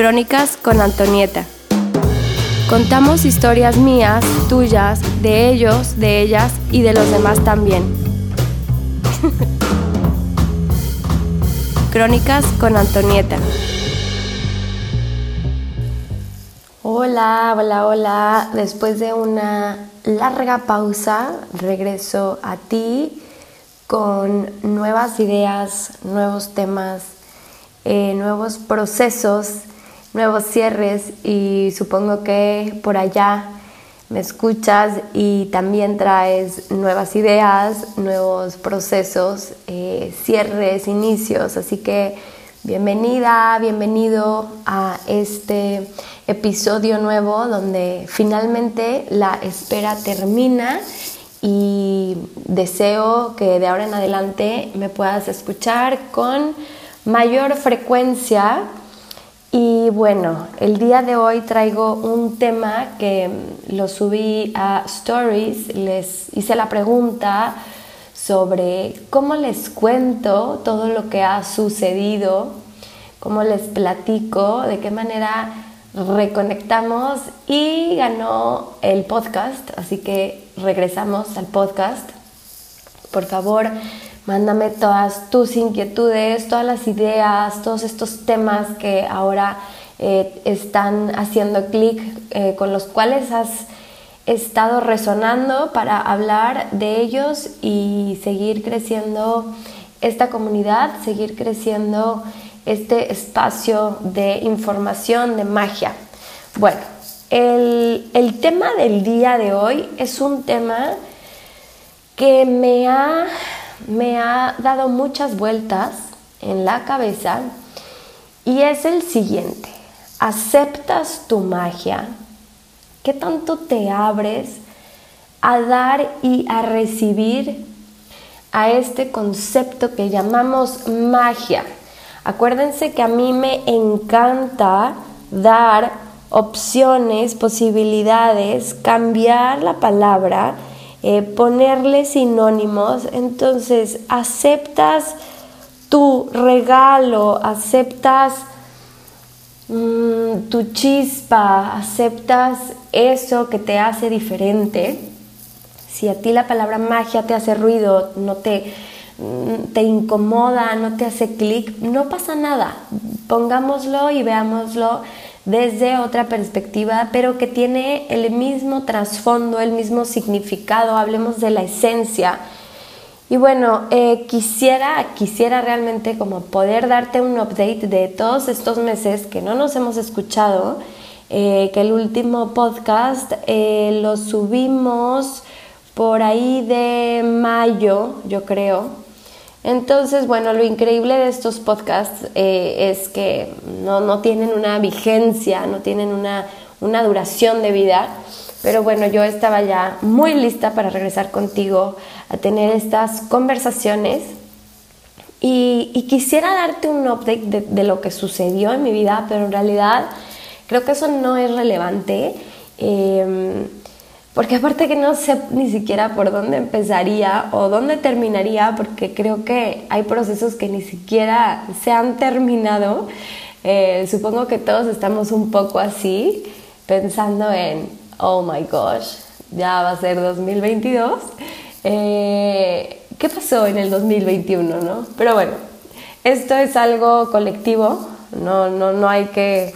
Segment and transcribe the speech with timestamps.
[0.00, 1.44] Crónicas con Antonieta.
[2.70, 7.84] Contamos historias mías, tuyas, de ellos, de ellas y de los demás también.
[11.92, 13.36] Crónicas con Antonieta.
[16.82, 18.50] Hola, hola, hola.
[18.54, 23.22] Después de una larga pausa, regreso a ti
[23.86, 27.02] con nuevas ideas, nuevos temas,
[27.84, 29.64] eh, nuevos procesos
[30.12, 33.44] nuevos cierres y supongo que por allá
[34.08, 41.56] me escuchas y también traes nuevas ideas, nuevos procesos, eh, cierres, inicios.
[41.56, 42.16] Así que
[42.64, 45.86] bienvenida, bienvenido a este
[46.26, 50.80] episodio nuevo donde finalmente la espera termina
[51.40, 52.16] y
[52.46, 56.56] deseo que de ahora en adelante me puedas escuchar con
[57.04, 58.64] mayor frecuencia
[59.90, 63.28] y bueno, el día de hoy traigo un tema que
[63.70, 67.56] lo subí a Stories, les hice la pregunta
[68.14, 72.52] sobre cómo les cuento todo lo que ha sucedido,
[73.18, 75.54] cómo les platico, de qué manera
[75.92, 82.08] reconectamos y ganó el podcast, así que regresamos al podcast.
[83.10, 83.68] Por favor,
[84.26, 89.56] Mándame todas tus inquietudes, todas las ideas, todos estos temas que ahora
[90.00, 93.66] eh, están haciendo clic, eh, con los cuales has
[94.26, 99.54] estado resonando para hablar de ellos y seguir creciendo
[100.00, 102.22] esta comunidad, seguir creciendo
[102.66, 105.92] este espacio de información, de magia.
[106.56, 106.80] Bueno,
[107.30, 110.94] el, el tema del día de hoy es un tema
[112.16, 113.26] que me ha
[113.86, 115.92] me ha dado muchas vueltas
[116.40, 117.40] en la cabeza
[118.44, 119.79] y es el siguiente.
[120.20, 122.08] ¿Aceptas tu magia?
[123.02, 124.58] ¿Qué tanto te abres
[125.40, 127.66] a dar y a recibir
[128.52, 131.64] a este concepto que llamamos magia?
[132.22, 134.94] Acuérdense que a mí me encanta
[135.32, 135.90] dar
[136.28, 140.54] opciones, posibilidades, cambiar la palabra
[141.02, 145.14] eh, ponerle sinónimos, entonces aceptas
[145.88, 148.34] tu regalo, aceptas
[150.48, 152.58] tu chispa, aceptas
[152.92, 154.98] eso que te hace diferente.
[155.92, 158.72] Si a ti la palabra magia te hace ruido, no te,
[159.18, 162.76] mm, te incomoda, no te hace clic, no pasa nada.
[163.26, 165.02] Pongámoslo y veámoslo
[165.44, 171.62] desde otra perspectiva, pero que tiene el mismo trasfondo, el mismo significado, hablemos de la
[171.62, 172.38] esencia.
[173.30, 179.24] Y bueno, eh, quisiera, quisiera realmente como poder darte un update de todos estos meses
[179.24, 180.78] que no nos hemos escuchado,
[181.28, 185.44] eh, que el último podcast eh, lo subimos
[185.94, 188.86] por ahí de mayo, yo creo,
[189.62, 193.52] entonces, bueno, lo increíble de estos podcasts es que
[193.84, 196.46] no, tienen una vigencia, no tienen una,
[197.04, 198.08] duración de vida,
[198.62, 201.96] pero bueno, yo estaba ya muy lista para regresar contigo
[202.28, 204.22] a tener estas conversaciones
[205.40, 210.06] y, quisiera darte un update de, lo que sucedió en mi vida, pero en realidad
[210.66, 212.34] creo que eso no es relevante.
[212.78, 213.66] Eh,
[214.34, 219.44] porque aparte que no sé ni siquiera por dónde empezaría o dónde terminaría, porque creo
[219.44, 223.08] que hay procesos que ni siquiera se han terminado.
[223.64, 226.44] Eh, supongo que todos estamos un poco así,
[226.86, 227.88] pensando en,
[228.20, 229.16] oh my gosh,
[229.50, 231.20] ya va a ser 2022.
[231.84, 234.80] Eh, ¿Qué pasó en el 2021?
[234.80, 235.06] ¿no?
[235.16, 235.52] Pero bueno,
[236.24, 239.74] esto es algo colectivo, no, no, no hay que,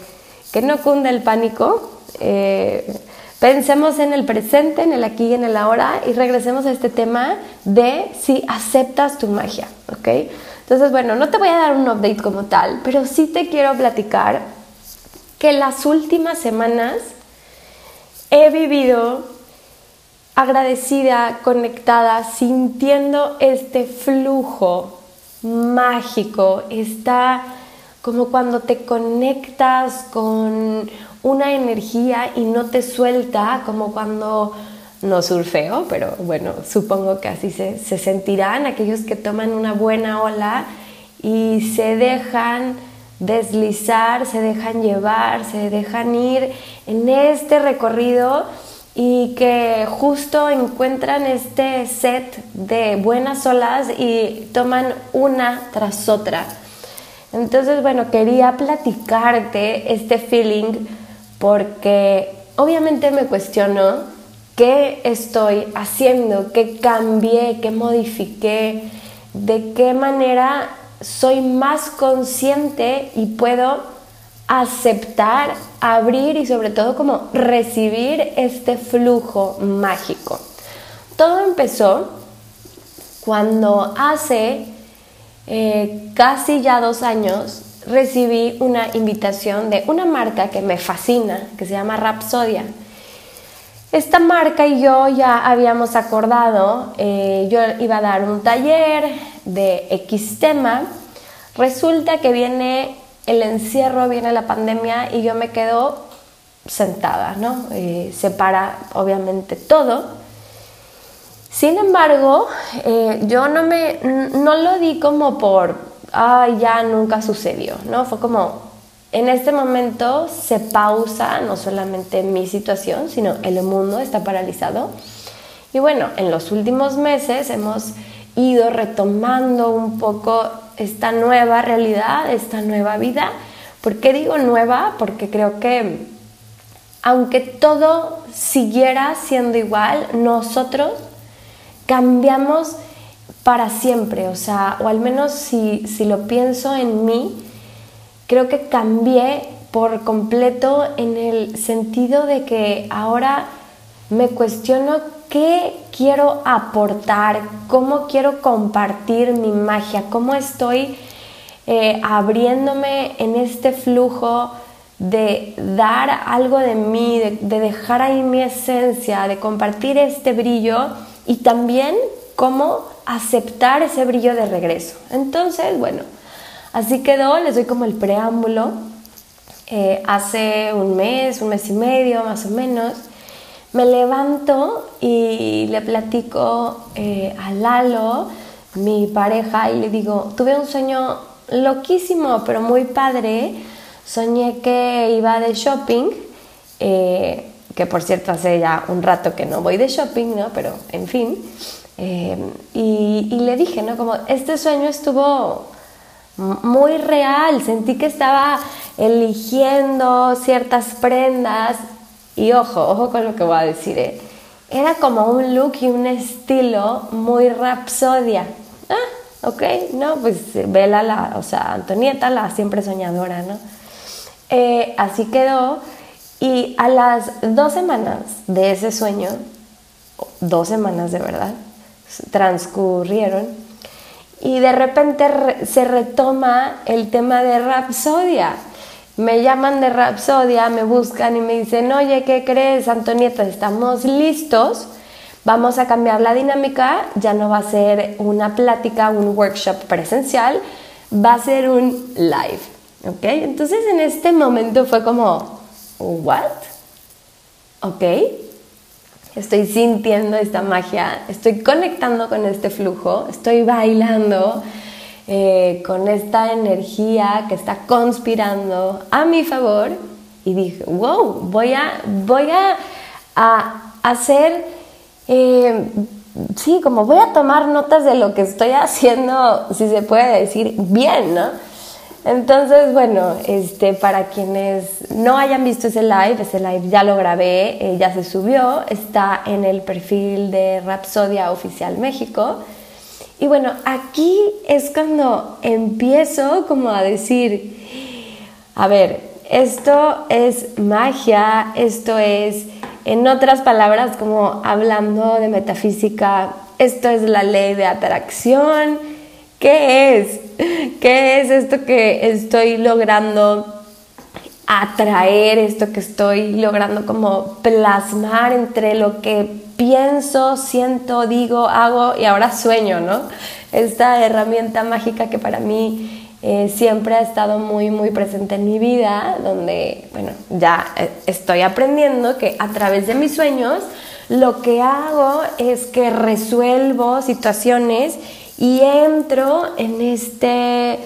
[0.52, 1.90] que no cunda el pánico.
[2.20, 3.00] Eh,
[3.44, 6.88] Pensemos en el presente, en el aquí y en el ahora y regresemos a este
[6.88, 10.08] tema de si aceptas tu magia, ¿ok?
[10.62, 13.74] Entonces, bueno, no te voy a dar un update como tal, pero sí te quiero
[13.74, 14.40] platicar
[15.38, 16.94] que las últimas semanas
[18.34, 19.22] he vivido
[20.34, 24.98] agradecida, conectada, sintiendo este flujo
[25.42, 27.44] mágico, está
[28.02, 30.90] como cuando te conectas con
[31.22, 34.52] una energía y no te suelta como cuando
[35.02, 40.64] no surfeo, pero bueno, supongo que así se, sentirán aquellos que toman una buena ola
[41.22, 42.74] y se dejan
[43.26, 46.52] deslizar, se dejan llevar, se dejan ir
[46.86, 48.44] en este recorrido
[48.94, 56.44] y que justo encuentran este set de buenas olas y toman una tras otra.
[57.32, 60.86] Entonces, bueno, quería platicarte este feeling
[61.38, 64.04] porque obviamente me cuestiono
[64.54, 68.84] qué estoy haciendo, qué cambié, qué modifiqué,
[69.32, 70.68] de qué manera
[71.04, 73.82] soy más consciente y puedo
[74.46, 80.38] aceptar, abrir y sobre todo como recibir este flujo mágico.
[81.16, 82.10] Todo empezó
[83.20, 84.66] cuando hace
[85.46, 91.66] eh, casi ya dos años recibí una invitación de una marca que me fascina, que
[91.66, 92.64] se llama Rapsodia.
[93.94, 99.04] Esta marca y yo ya habíamos acordado, eh, yo iba a dar un taller
[99.44, 100.82] de X tema,
[101.54, 102.96] resulta que viene
[103.26, 105.96] el encierro, viene la pandemia y yo me quedo
[106.66, 107.66] sentada, ¿no?
[107.70, 110.24] Eh, se para obviamente todo
[111.54, 112.48] sin embargo,
[112.84, 115.76] eh, yo no, me, no lo di como por,
[116.10, 118.04] ay, ya nunca sucedió, ¿no?
[118.06, 118.60] Fue como,
[119.14, 124.90] en este momento se pausa no solamente mi situación, sino el mundo está paralizado.
[125.72, 127.92] Y bueno, en los últimos meses hemos
[128.34, 133.30] ido retomando un poco esta nueva realidad, esta nueva vida.
[133.82, 134.96] ¿Por qué digo nueva?
[134.98, 136.08] Porque creo que
[137.00, 140.90] aunque todo siguiera siendo igual, nosotros
[141.86, 142.72] cambiamos
[143.44, 147.43] para siempre, o sea, o al menos si, si lo pienso en mí,
[148.26, 153.46] creo que cambié por completo en el sentido de que ahora
[154.10, 154.96] me cuestiono
[155.28, 160.96] qué quiero aportar, cómo quiero compartir mi magia, cómo estoy
[161.66, 164.52] eh, abriéndome en este flujo
[164.98, 170.88] de dar algo de mí, de dejar ahí mi esencia, de compartir este brillo
[171.26, 171.96] y también
[172.36, 174.96] cómo aceptar ese brillo de regreso.
[175.10, 176.02] Entonces, bueno,
[176.74, 178.72] así quedó, les doy como el preámbulo.
[179.68, 182.92] Eh, hace un mes, un mes y medio más o menos,
[183.72, 188.28] me levanto y le platico eh, a Lalo,
[188.74, 191.16] mi pareja, y le digo, tuve un sueño
[191.48, 193.54] loquísimo, pero muy padre.
[194.06, 196.10] Soñé que iba de shopping.
[196.80, 200.48] Eh, que por cierto hace ya un rato que no voy de shopping, ¿no?
[200.54, 201.36] Pero en fin.
[201.98, 202.36] Eh,
[202.74, 203.96] y, le dije, ¿no?
[203.96, 205.66] Como este sueño estuvo
[206.36, 208.58] muy real, sentí que estaba
[208.96, 211.76] eligiendo ciertas prendas
[212.36, 214.20] y ojo, ojo con lo que voy a decir, ¿eh?
[214.70, 218.46] era como un look y un estilo muy rapsodia.
[218.88, 220.38] Ah, ok, no, pues
[220.70, 223.58] vela la, o sea, Antonieta, la siempre soñadora, ¿no?
[224.50, 225.78] Eh, así quedó
[226.40, 229.30] y a las dos semanas de ese sueño,
[230.40, 231.54] dos semanas de verdad,
[232.30, 233.63] transcurrieron
[234.44, 235.26] y de repente
[235.64, 238.54] se retoma el tema de Rapsodia.
[239.16, 243.42] Me llaman de Rapsodia, me buscan y me dicen, oye, ¿qué crees, Antonieta?
[243.42, 244.86] Estamos listos,
[245.44, 250.60] vamos a cambiar la dinámica, ya no va a ser una plática, un workshop presencial,
[251.10, 252.60] va a ser un live.
[253.06, 253.24] ¿Ok?
[253.24, 255.60] Entonces en este momento fue como,
[255.98, 256.42] ¿what?
[257.80, 258.43] ¿Ok?
[259.36, 264.62] Estoy sintiendo esta magia, estoy conectando con este flujo, estoy bailando
[265.26, 269.90] eh, con esta energía que está conspirando a mi favor
[270.44, 272.48] y dije, wow, voy a, voy
[273.34, 274.66] a, hacer,
[275.26, 275.84] eh,
[276.54, 280.76] sí, como voy a tomar notas de lo que estoy haciendo, si se puede decir,
[280.78, 281.48] bien, ¿no?
[282.24, 287.76] Entonces, bueno, este, para quienes no hayan visto ese live, ese live ya lo grabé,
[287.80, 292.60] eh, ya se subió, está en el perfil de Rapsodia Oficial México.
[293.38, 297.76] Y bueno, aquí es cuando empiezo como a decir,
[298.74, 302.64] a ver, esto es magia, esto es,
[303.04, 308.98] en otras palabras, como hablando de metafísica, esto es la ley de atracción,
[309.58, 310.40] ¿qué es?
[311.00, 313.82] ¿Qué es esto que estoy logrando
[314.66, 319.46] atraer, esto que estoy logrando como plasmar entre lo que
[319.76, 323.22] pienso, siento, digo, hago y ahora sueño, ¿no?
[323.72, 328.78] Esta herramienta mágica que para mí eh, siempre ha estado muy, muy presente en mi
[328.78, 333.82] vida, donde, bueno, ya eh, estoy aprendiendo que a través de mis sueños
[334.28, 338.18] lo que hago es que resuelvo situaciones
[338.58, 340.98] y entro en este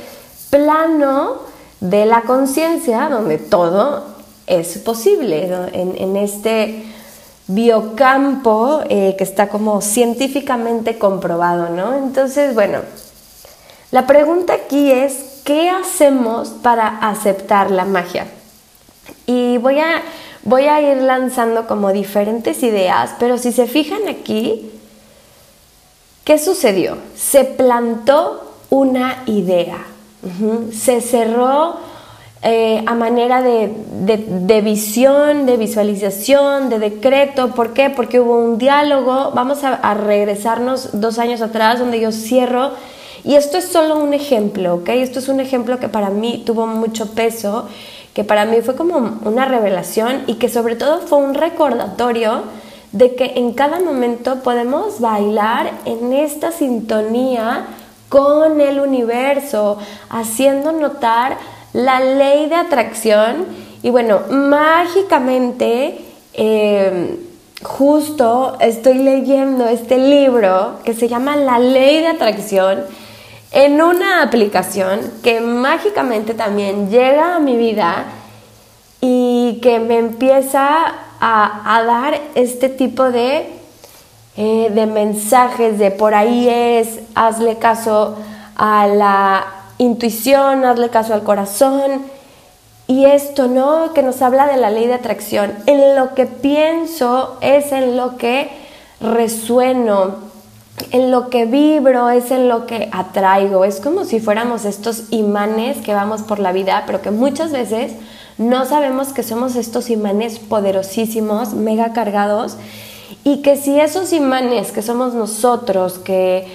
[0.50, 1.37] plano
[1.81, 4.05] de la conciencia donde todo
[4.47, 6.85] es posible, en, este
[7.47, 11.95] biocampo eh, que está como científicamente comprobado, ¿no?
[11.95, 12.81] Entonces, bueno,
[13.90, 18.26] la pregunta aquí es, ¿qué hacemos para aceptar la magia?
[19.26, 20.02] Y voy a,
[20.45, 24.71] voy a ir lanzando como diferentes ideas, pero si se fijan aquí,
[26.28, 26.99] ¿qué sucedió?
[27.16, 29.78] Se plantó una idea,
[30.70, 31.76] se cerró
[32.42, 37.54] eh, a manera de, visión, de visualización, de decreto.
[37.54, 37.88] ¿Por qué?
[37.88, 39.30] Porque hubo un diálogo.
[39.35, 42.73] Vamos a, a, regresarnos dos años atrás donde yo cierro.
[43.25, 44.90] Y esto es solo un ejemplo, ¿ok?
[44.90, 47.68] Esto es un ejemplo que para mí tuvo mucho peso,
[48.12, 52.42] que para mí fue como una revelación y que sobre todo fue un recordatorio
[52.92, 57.66] de que en cada momento podemos bailar en esta sintonía
[58.09, 59.78] con el universo,
[60.09, 61.37] haciendo notar
[61.73, 63.47] la ley de atracción.
[63.83, 67.18] Y bueno, mágicamente, eh,
[67.62, 72.85] justo estoy leyendo este libro que se llama La ley de atracción
[73.50, 78.04] en una aplicación que mágicamente también llega a mi vida
[79.00, 83.49] y que me empieza a, dar este tipo de,
[84.37, 88.17] eh, de mensajes de por ahí es, hazle caso
[88.57, 89.47] a la
[89.79, 92.03] intuición, hazle caso al corazón.
[92.87, 93.93] Y esto, ¿no?
[93.93, 95.53] Que nos habla de la ley de atracción.
[95.67, 98.51] En lo que pienso es en lo que
[99.01, 100.17] resueno,
[100.91, 103.65] en lo que vibro es en lo que atraigo.
[103.65, 107.93] Es como si fuéramos estos imanes que vamos por la vida, pero que muchas veces
[108.38, 112.57] no sabemos que somos estos imanes poderosísimos, mega cargados,
[113.25, 116.47] y que si esos imanes que somos nosotros, que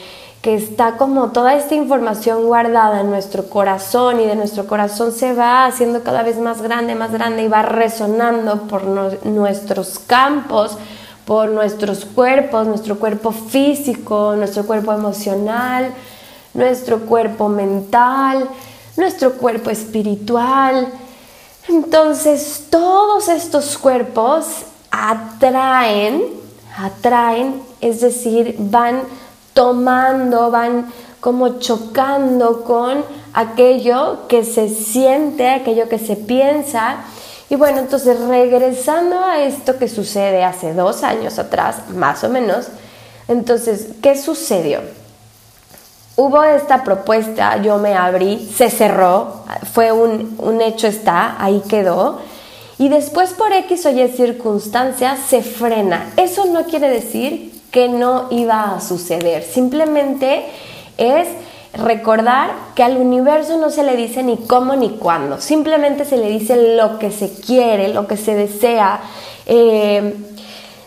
[0.44, 5.34] que está como toda esta información guardada en nuestro corazón y de nuestro corazón se
[5.34, 10.78] va haciendo cada vez más grande, más grande y va resonando por nuestros campos,
[11.26, 15.94] por nuestros cuerpos, nuestro cuerpo físico, nuestro cuerpo emocional,
[16.54, 18.50] nuestro cuerpo mental,
[18.98, 20.90] nuestro cuerpo espiritual.
[21.68, 24.46] Entonces todos estos cuerpos
[24.92, 26.24] atraen,
[26.78, 29.02] atraen, es decir, van
[29.54, 33.04] tomando, van como chocando con
[33.34, 36.98] aquello que se siente, aquello que se piensa.
[37.50, 42.68] Y bueno, entonces regresando a esto que sucede hace dos años atrás, más o menos,
[43.28, 44.82] entonces, ¿qué sucedió?
[46.16, 49.44] Hubo esta propuesta, yo me abrí, se cerró,
[49.74, 52.20] fue un, un hecho está, ahí quedó.
[52.78, 56.12] Y después por X o Y circunstancias se frena.
[56.18, 59.44] Eso no quiere decir que no iba a suceder.
[59.44, 60.46] Simplemente
[60.98, 61.28] es
[61.74, 66.30] recordar que al universo no se le dice ni cómo ni cuándo, simplemente se le
[66.30, 69.00] dice lo que se quiere, lo que se desea,
[69.48, 70.16] eh,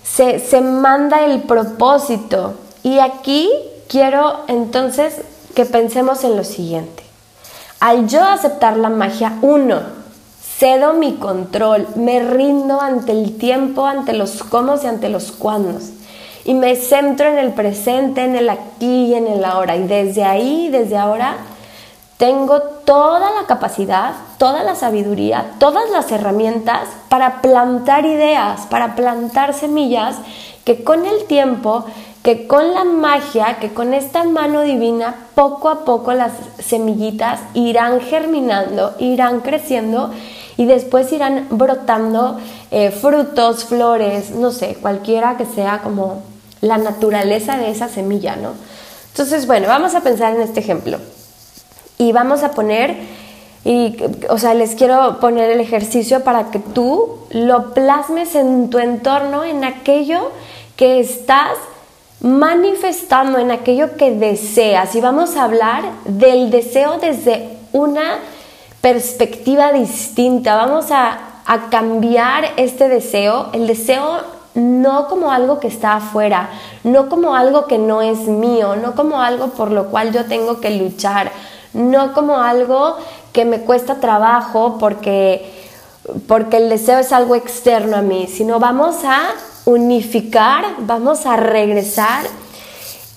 [0.04, 2.54] se, se manda el propósito.
[2.84, 3.50] Y aquí
[3.88, 5.20] quiero entonces
[5.54, 7.02] que pensemos en lo siguiente.
[7.80, 9.80] Al yo aceptar la magia, uno,
[10.58, 15.90] cedo mi control, me rindo ante el tiempo, ante los cómo y ante los cuándos
[16.46, 19.76] y me centro en el presente, en el aquí y en el ahora.
[19.76, 21.36] Y desde ahí, desde ahora,
[22.18, 29.54] tengo toda la capacidad, toda la sabiduría, todas las herramientas para plantar ideas, para plantar
[29.54, 30.16] semillas
[30.64, 31.84] que con el tiempo,
[32.26, 38.00] que con la magia, que con esta mano divina, poco a poco las semillitas irán
[38.00, 40.10] germinando, irán creciendo
[40.56, 42.40] y después irán brotando
[42.72, 46.24] eh, frutos, flores, no sé, cualquiera que sea como
[46.60, 48.54] la naturaleza de esa semilla, ¿no?
[49.10, 50.98] Entonces, bueno, vamos a pensar en este ejemplo.
[51.96, 52.96] Y vamos a poner,
[53.64, 53.98] y,
[54.30, 59.44] o sea, les quiero poner el ejercicio para que tú lo plasmes en tu entorno,
[59.44, 60.32] en aquello
[60.74, 61.56] que estás
[62.20, 64.94] manifestando, en aquello que deseas.
[64.94, 68.18] Y vamos a hablar del deseo desde una
[68.80, 70.56] perspectiva distinta.
[70.56, 73.50] Vamos a, a cambiar este deseo.
[73.52, 76.48] El deseo no como algo que está afuera,
[76.82, 80.60] no como algo que no es mío, no como algo por lo cual yo tengo
[80.60, 81.30] que luchar,
[81.74, 82.96] no como algo
[83.32, 85.52] que me cuesta trabajo porque,
[86.26, 89.24] porque el deseo es algo externo a mí, sino vamos a
[89.66, 92.24] unificar, vamos a regresar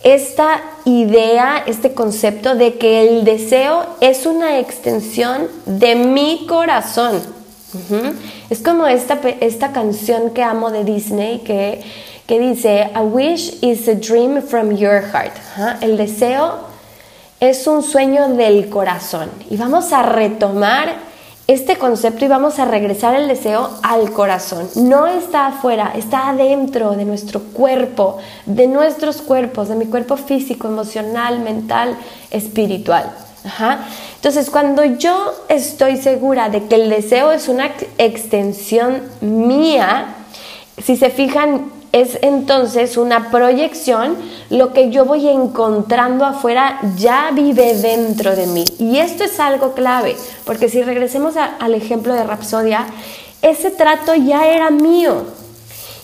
[0.04, 7.22] esta idea, este concepto de que el deseo es una extensión de mi corazón.
[8.50, 11.84] Es como esta, esta canción que amo de Disney que,
[12.26, 15.34] que dice, A wish is a dream from your heart.
[15.82, 16.70] El deseo
[17.40, 19.30] es un sueño del corazón.
[19.52, 21.09] Y vamos a retomar
[21.50, 24.70] este concepto y vamos a regresar el deseo al corazón.
[24.76, 30.68] No está afuera, está adentro de nuestro cuerpo, de nuestros cuerpos, de mi cuerpo físico,
[30.68, 31.98] emocional, mental,
[32.30, 33.12] espiritual.
[34.16, 40.18] Entonces, cuando yo estoy segura de que el deseo es una extensión mía,
[40.78, 44.16] si se fijan, es entonces una proyección,
[44.50, 48.66] lo que yo voy encontrando afuera ya vive dentro de mí.
[48.78, 50.16] Y esto es algo clave,
[50.46, 52.86] porque si regresemos al ejemplo de Rapsodia,
[53.42, 55.24] ese trato ya era mío.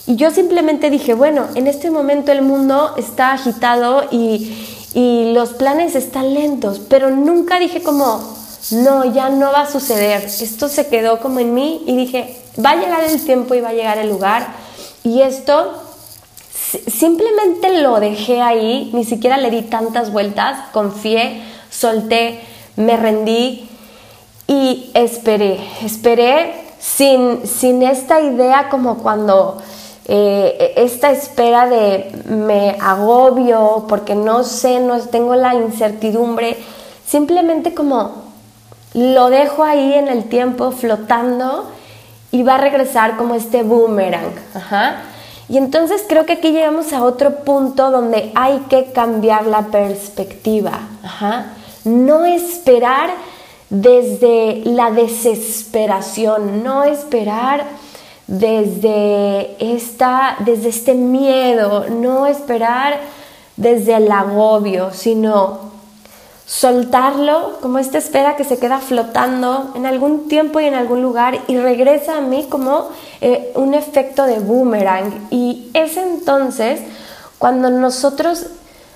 [0.06, 4.54] Y yo simplemente dije, bueno, en este momento el mundo está agitado y,
[4.94, 8.36] y los planes están lentos, pero nunca dije como,
[8.70, 10.24] no, ya no va a suceder.
[10.24, 13.70] Esto se quedó como en mí y dije, va a llegar el tiempo y va
[13.70, 14.65] a llegar el lugar.
[15.06, 15.70] Y esto
[16.88, 22.40] simplemente lo dejé ahí, ni siquiera le di tantas vueltas, confié, solté,
[22.74, 23.68] me rendí
[24.48, 29.58] y esperé, esperé sin, sin esta idea como cuando
[30.06, 36.56] eh, esta espera de me agobio porque no sé, no tengo la incertidumbre,
[37.06, 38.24] simplemente como
[38.92, 41.75] lo dejo ahí en el tiempo flotando
[42.36, 44.34] y va a regresar como este boomerang.
[45.48, 50.80] Y entonces creo que aquí llegamos a otro punto donde hay que cambiar la perspectiva.
[51.84, 53.08] No esperar
[53.70, 57.64] desde la desesperación, no esperar
[58.26, 62.98] desde, esta, desde este miedo, no esperar
[63.56, 65.75] desde el agobio, sino
[66.46, 71.40] soltarlo como esta espera que se queda flotando en algún tiempo y en algún lugar
[71.48, 72.88] y regresa a mí como
[73.20, 75.26] eh, un efecto de boomerang.
[75.30, 76.80] Y es entonces
[77.38, 78.46] cuando nosotros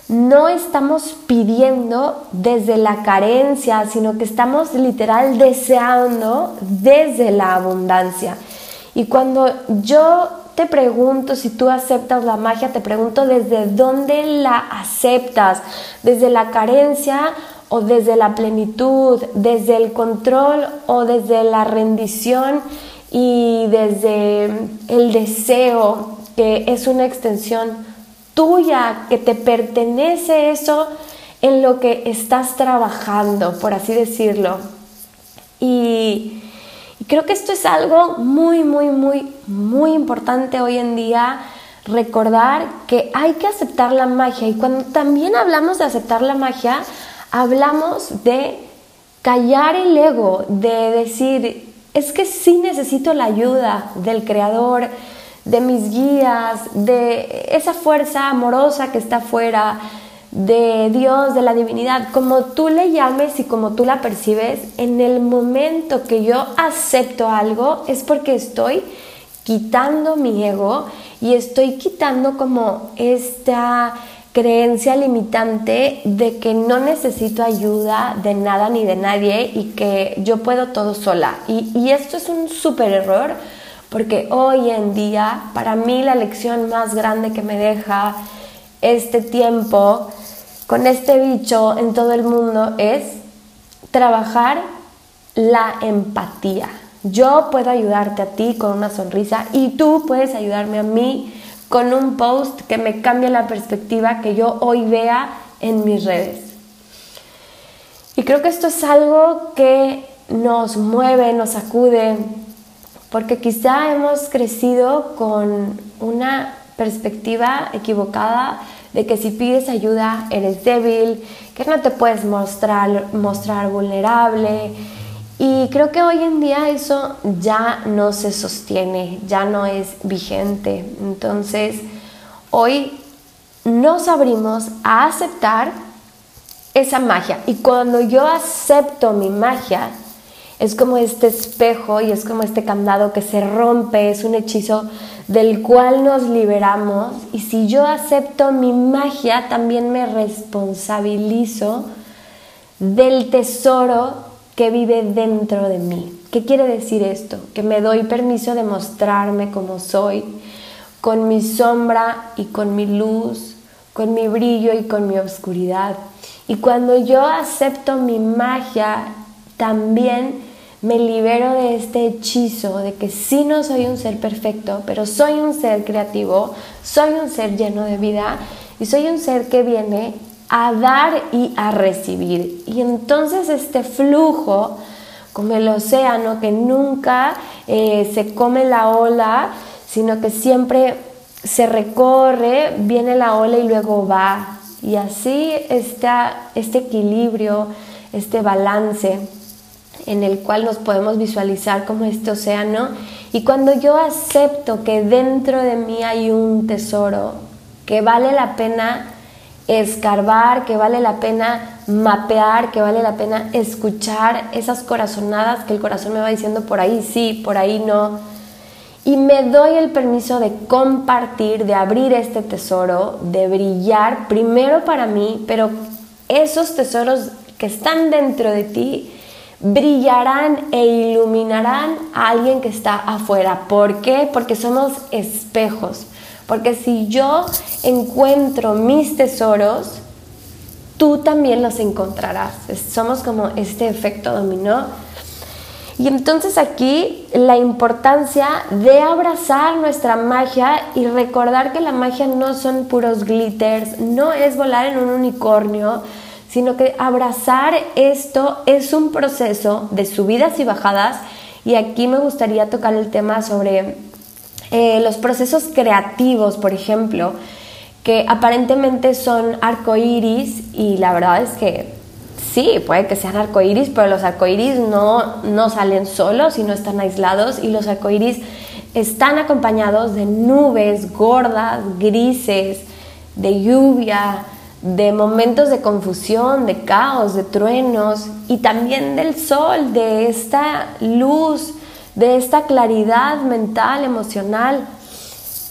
[0.09, 8.37] no estamos pidiendo desde la carencia, sino que estamos literal deseando desde la abundancia.
[8.95, 9.53] Y cuando
[9.83, 10.29] yo
[10.61, 15.63] te pregunto si tú aceptas la magia, te pregunto desde dónde la aceptas,
[16.03, 17.33] desde la carencia
[17.71, 22.61] o desde la plenitud, desde el control o desde la rendición
[23.11, 24.51] y desde
[24.89, 27.71] el deseo, que es una extensión
[28.35, 30.89] tuya, que te pertenece eso
[31.41, 34.59] en lo que estás trabajando, por así decirlo.
[35.59, 36.43] Y
[37.07, 41.41] creo que esto es algo muy, muy, muy, muy importante hoy en día,
[41.85, 44.49] recordar que hay que aceptar la magia.
[44.49, 46.83] Y cuando también hablamos de aceptar la magia,
[47.31, 48.59] hablamos de
[49.23, 54.89] callar el ego, de decir, es que sí necesito la ayuda del creador,
[55.45, 59.81] de mis guías, de esa fuerza amorosa que está afuera,
[60.31, 65.01] de Dios, de la divinidad, como tú le llames y como tú la percibes, en
[65.01, 68.83] el momento que yo acepto algo es porque estoy
[69.43, 70.87] quitando mi ego
[71.21, 73.95] y estoy quitando como esta
[74.33, 80.37] creencia limitante de que no necesito ayuda de nada ni de nadie y que yo
[80.37, 81.41] puedo todo sola.
[81.49, 83.35] Y, y esto es un súper error
[83.89, 88.15] porque hoy en día para mí la lección más grande que me deja
[88.83, 90.11] este tiempo
[90.67, 93.05] con este bicho en todo el mundo es
[93.91, 94.63] trabajar
[95.35, 96.69] la empatía.
[97.03, 101.35] Yo puedo ayudarte a ti con una sonrisa y tú puedes ayudarme a mí
[101.69, 106.51] con un post que me cambie la perspectiva que yo hoy vea en mis redes.
[108.17, 112.17] Y creo que esto es algo que nos mueve, nos sacude,
[113.11, 118.63] porque quizá hemos crecido con una perspectiva equivocada
[118.95, 121.23] de que si pides ayuda eres débil,
[121.55, 124.73] que no te puedes mostrar, mostrar vulnerable.
[125.39, 130.87] Y creo que hoy en día eso ya no se sostiene, ya no es vigente.
[131.03, 131.83] Entonces,
[132.51, 132.99] hoy
[133.65, 135.73] nos abrimos a aceptar
[136.73, 137.41] esa magia.
[137.47, 139.91] Y cuando yo acepto mi magia,
[140.61, 144.85] es como este espejo y es como este candado que se rompe, es un hechizo
[145.27, 151.87] del cual nos liberamos y si yo acepto mi magia, también me responsabilizo
[152.79, 154.13] del tesoro
[154.55, 156.13] que vive dentro de mí.
[156.31, 157.39] ¿Qué quiere decir esto?
[157.55, 160.25] Que me doy permiso de mostrarme como soy,
[161.01, 163.57] con mi sombra y con mi luz,
[163.95, 165.97] con mi brillo y con mi oscuridad.
[166.49, 169.15] Y cuando yo acepto mi magia,
[169.57, 170.50] también
[170.83, 175.35] me libero de este hechizo de que sí no soy un ser perfecto, pero soy
[175.35, 178.39] un ser creativo, soy un ser lleno de vida
[178.79, 180.15] y soy un ser que viene
[180.49, 182.63] a dar y a recibir.
[182.67, 184.79] Y entonces este flujo,
[185.35, 187.35] como el océano que nunca
[187.67, 189.51] eh, se come la ola,
[189.87, 190.95] sino que siempre
[191.45, 194.61] se recorre, viene la ola y luego va.
[194.83, 197.67] Y así está este equilibrio,
[198.15, 199.21] este balance
[200.07, 202.89] en el cual nos podemos visualizar como este océano.
[203.33, 207.35] Y cuando yo acepto que dentro de mí hay un tesoro
[207.87, 209.07] que vale la pena
[209.69, 215.81] escarbar, que vale la pena mapear, que vale la pena escuchar esas corazonadas que el
[215.81, 218.19] corazón me va diciendo por ahí sí, por ahí no.
[219.05, 225.07] Y me doy el permiso de compartir, de abrir este tesoro, de brillar primero para
[225.07, 225.71] mí, pero
[226.29, 229.13] esos tesoros que están dentro de ti
[229.61, 233.63] brillarán e iluminarán a alguien que está afuera.
[233.69, 234.29] ¿Por qué?
[234.33, 236.07] Porque somos espejos.
[236.47, 237.47] Porque si yo
[237.83, 240.01] encuentro mis tesoros,
[240.97, 242.55] tú también los encontrarás.
[242.93, 244.87] Somos como este efecto dominó.
[245.99, 252.55] Y entonces aquí la importancia de abrazar nuestra magia y recordar que la magia no
[252.55, 256.03] son puros glitters, no es volar en un unicornio,
[256.51, 261.19] sino que abrazar esto es un proceso de subidas y bajadas.
[261.65, 263.97] Y aquí me gustaría tocar el tema sobre
[264.71, 267.35] eh, los procesos creativos, por ejemplo,
[268.03, 271.93] que aparentemente son arcoíris y la verdad es que
[272.53, 276.99] sí, puede que sean arcoíris, pero los arcoíris no, no salen solos y no están
[276.99, 278.39] aislados y los arcoíris
[278.95, 282.81] están acompañados de nubes gordas, grises,
[283.37, 284.45] de lluvia,
[284.83, 291.75] de momentos de confusión, de caos, de truenos y también del sol, de esta luz,
[292.15, 294.89] de esta claridad mental, emocional,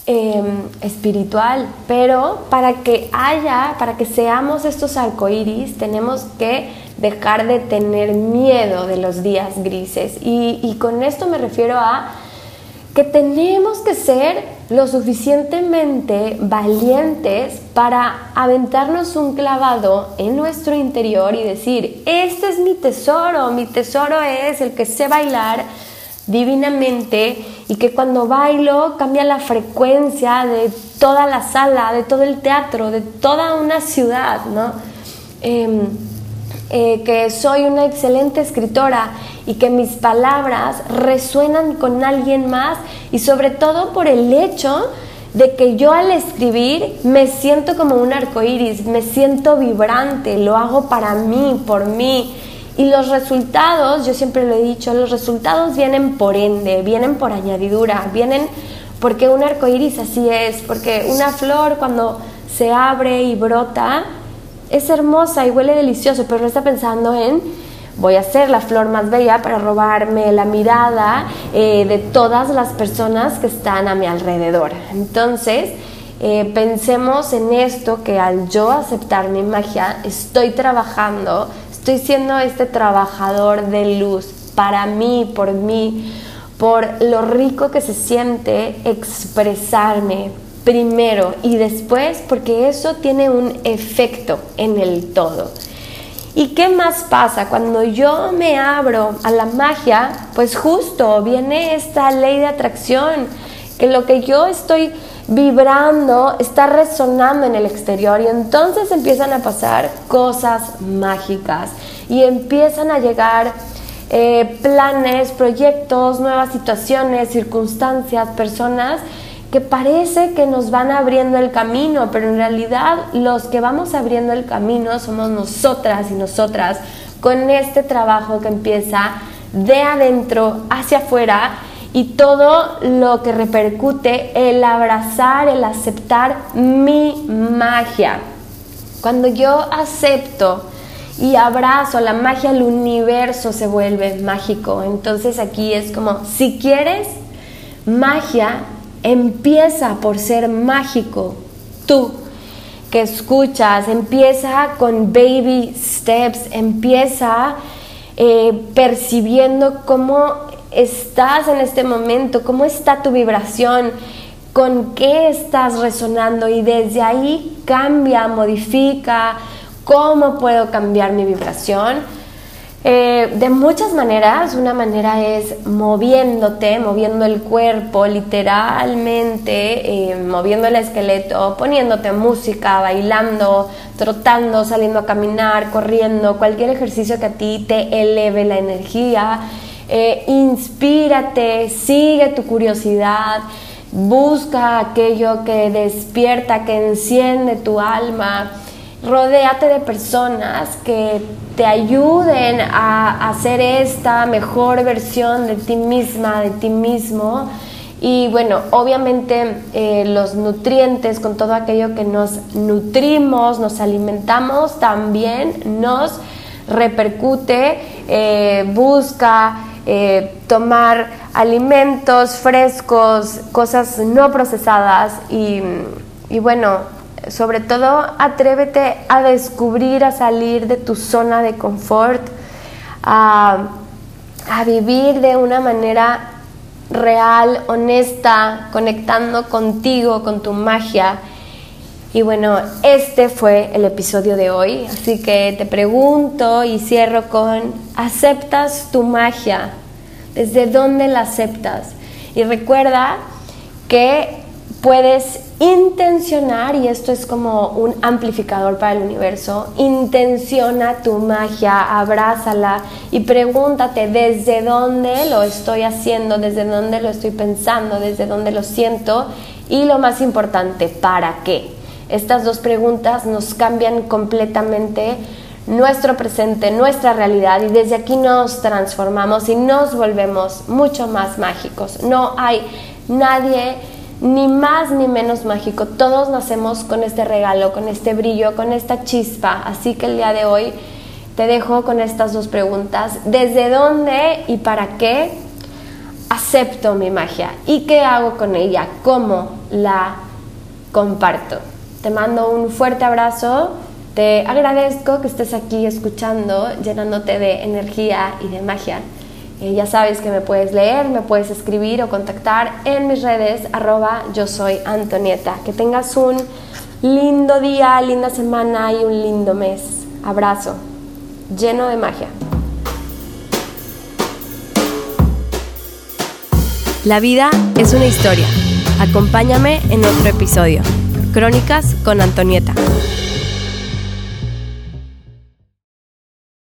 [0.06, 1.66] em, espiritual.
[1.88, 8.86] Pero para que haya, para que seamos estos arcoíris, tenemos que dejar de tener miedo
[8.86, 10.18] de los días grises.
[10.20, 12.12] y con esto me refiero a
[12.94, 21.42] que tenemos que ser lo suficientemente valientes para aventarnos un clavado en nuestro interior y
[21.44, 25.64] decir, este es mi tesoro, mi tesoro es el que sé bailar
[26.26, 32.40] divinamente y que cuando bailo cambia la frecuencia de toda la sala, de todo el
[32.40, 34.72] teatro, de toda una ciudad, ¿no?
[35.42, 36.09] Em,
[36.72, 39.10] eh, que soy una excelente escritora
[39.44, 42.78] y que mis palabras resuenan con alguien más
[43.10, 44.88] y sobre todo por el hecho
[45.34, 50.56] de que yo al escribir me siento como un arco iris, me siento vibrante, lo
[50.56, 52.36] hago para mí, por mí.
[52.76, 57.32] Y los resultados, yo siempre lo he dicho, los resultados vienen por ende, vienen por
[57.32, 58.46] añadidura, vienen
[59.00, 62.20] porque un arco iris así es, porque una flor cuando
[62.56, 64.04] se abre y brota
[64.70, 67.42] es hermosa y huele delicioso, pero no está pensando en
[67.96, 72.68] voy a ser la flor más bella para robarme la mirada eh, de todas las
[72.68, 74.72] personas que están a mi alrededor.
[74.92, 75.70] Entonces,
[76.20, 82.66] eh, pensemos en esto, que al yo aceptar mi magia, estoy trabajando, estoy siendo este
[82.66, 86.14] trabajador de luz para mí, por mí,
[86.58, 90.30] por lo rico que se siente expresarme
[90.64, 95.50] primero y después, porque eso tiene un efecto en el todo.
[96.34, 97.48] ¿Y qué más pasa?
[97.48, 103.26] Cuando yo me abro a la magia, pues justo viene esta ley de atracción,
[103.78, 104.92] que lo que yo estoy
[105.26, 111.70] vibrando está resonando en el exterior y entonces empiezan a pasar cosas mágicas
[112.08, 113.52] y empiezan a llegar
[114.10, 119.00] eh, planes, proyectos, nuevas situaciones, circunstancias, personas
[119.50, 124.32] que parece que nos van abriendo el camino, pero en realidad los que vamos abriendo
[124.32, 126.78] el camino somos nosotras y nosotras
[127.20, 129.14] con este trabajo que empieza
[129.52, 131.58] de adentro hacia afuera
[131.92, 138.20] y todo lo que repercute el abrazar, el aceptar mi magia.
[139.00, 140.64] Cuando yo acepto
[141.18, 144.84] y abrazo la magia, el universo se vuelve mágico.
[144.84, 147.08] Entonces aquí es como, si quieres
[147.86, 148.60] magia,
[149.02, 151.34] Empieza por ser mágico.
[151.86, 152.12] Tú
[152.90, 157.56] que escuchas, empieza con baby steps, empieza
[158.16, 160.32] eh, percibiendo cómo
[160.72, 163.92] estás en este momento, cómo está tu vibración,
[164.52, 169.36] con qué estás resonando y desde ahí cambia, modifica,
[169.84, 172.19] cómo puedo cambiar mi vibración
[172.82, 180.76] eh, de muchas maneras, una manera es moviéndote, moviendo el cuerpo, literalmente, eh, moviendo el
[180.76, 188.00] esqueleto, poniéndote música, bailando, trotando, saliendo a caminar, corriendo, cualquier ejercicio que a ti te
[188.00, 189.40] eleve la energía.
[189.90, 193.40] Eh, inspírate, sigue tu curiosidad,
[193.92, 198.52] busca aquello que despierta, que enciende tu alma.
[199.02, 201.22] Rodéate de personas que
[201.56, 207.50] te ayuden a hacer esta mejor versión de ti misma, de ti mismo.
[208.00, 215.80] Y bueno, obviamente eh, los nutrientes, con todo aquello que nos nutrimos, nos alimentamos, también
[215.80, 216.18] nos
[216.66, 225.62] repercute, eh, busca eh, tomar alimentos frescos, cosas no procesadas y,
[226.30, 232.22] y bueno, sobre todo atrévete a descubrir, a salir de tu zona de confort,
[233.02, 233.68] a,
[234.66, 236.30] vivir de una manera
[236.90, 241.18] real, honesta, conectando contigo, con tu magia.
[242.12, 247.74] Y bueno, este fue el episodio de hoy, así que te pregunto y cierro con,
[247.94, 249.70] ¿aceptas tu magia?
[250.34, 251.92] ¿Desde dónde la aceptas?
[252.34, 253.18] Y recuerda
[253.88, 254.39] que
[254.80, 262.82] puedes intencionar, y esto es como un amplificador para el universo, intenciona tu magia, abrázala
[263.10, 268.62] y pregúntate desde dónde lo estoy haciendo, desde dónde lo estoy pensando, desde dónde lo
[268.62, 269.26] siento
[269.68, 271.70] y lo más importante, ¿para qué?
[272.08, 275.16] Estas dos preguntas nos cambian completamente
[275.66, 282.02] nuestro presente, nuestra realidad y desde aquí nos transformamos y nos volvemos mucho más mágicos.
[282.02, 282.62] No hay
[283.08, 283.76] nadie
[284.20, 285.86] ni más ni menos mágico.
[285.86, 289.62] Todos nacemos con este regalo, con este brillo, con esta chispa.
[289.64, 290.72] Así que el día de hoy
[291.36, 293.18] te dejo con estas dos preguntas.
[293.24, 295.32] ¿Desde dónde y para qué
[296.28, 297.52] acepto mi magia?
[297.66, 298.88] ¿Y qué hago con ella?
[299.02, 300.16] ¿Cómo la
[300.92, 301.58] comparto?
[302.02, 303.70] Te mando un fuerte abrazo.
[304.14, 309.00] Te agradezco que estés aquí escuchando, llenándote de energía y de magia.
[309.60, 314.22] Ya sabes que me puedes leer, me puedes escribir o contactar en mis redes arroba
[314.32, 315.56] yo soy Antonieta.
[315.66, 316.38] Que tengas un
[317.02, 319.82] lindo día, linda semana y un lindo mes.
[320.24, 320.76] Abrazo,
[321.54, 322.28] lleno de magia.
[327.04, 328.46] La vida es una historia.
[328.98, 330.80] Acompáñame en otro episodio.
[331.34, 332.72] Crónicas con Antonieta.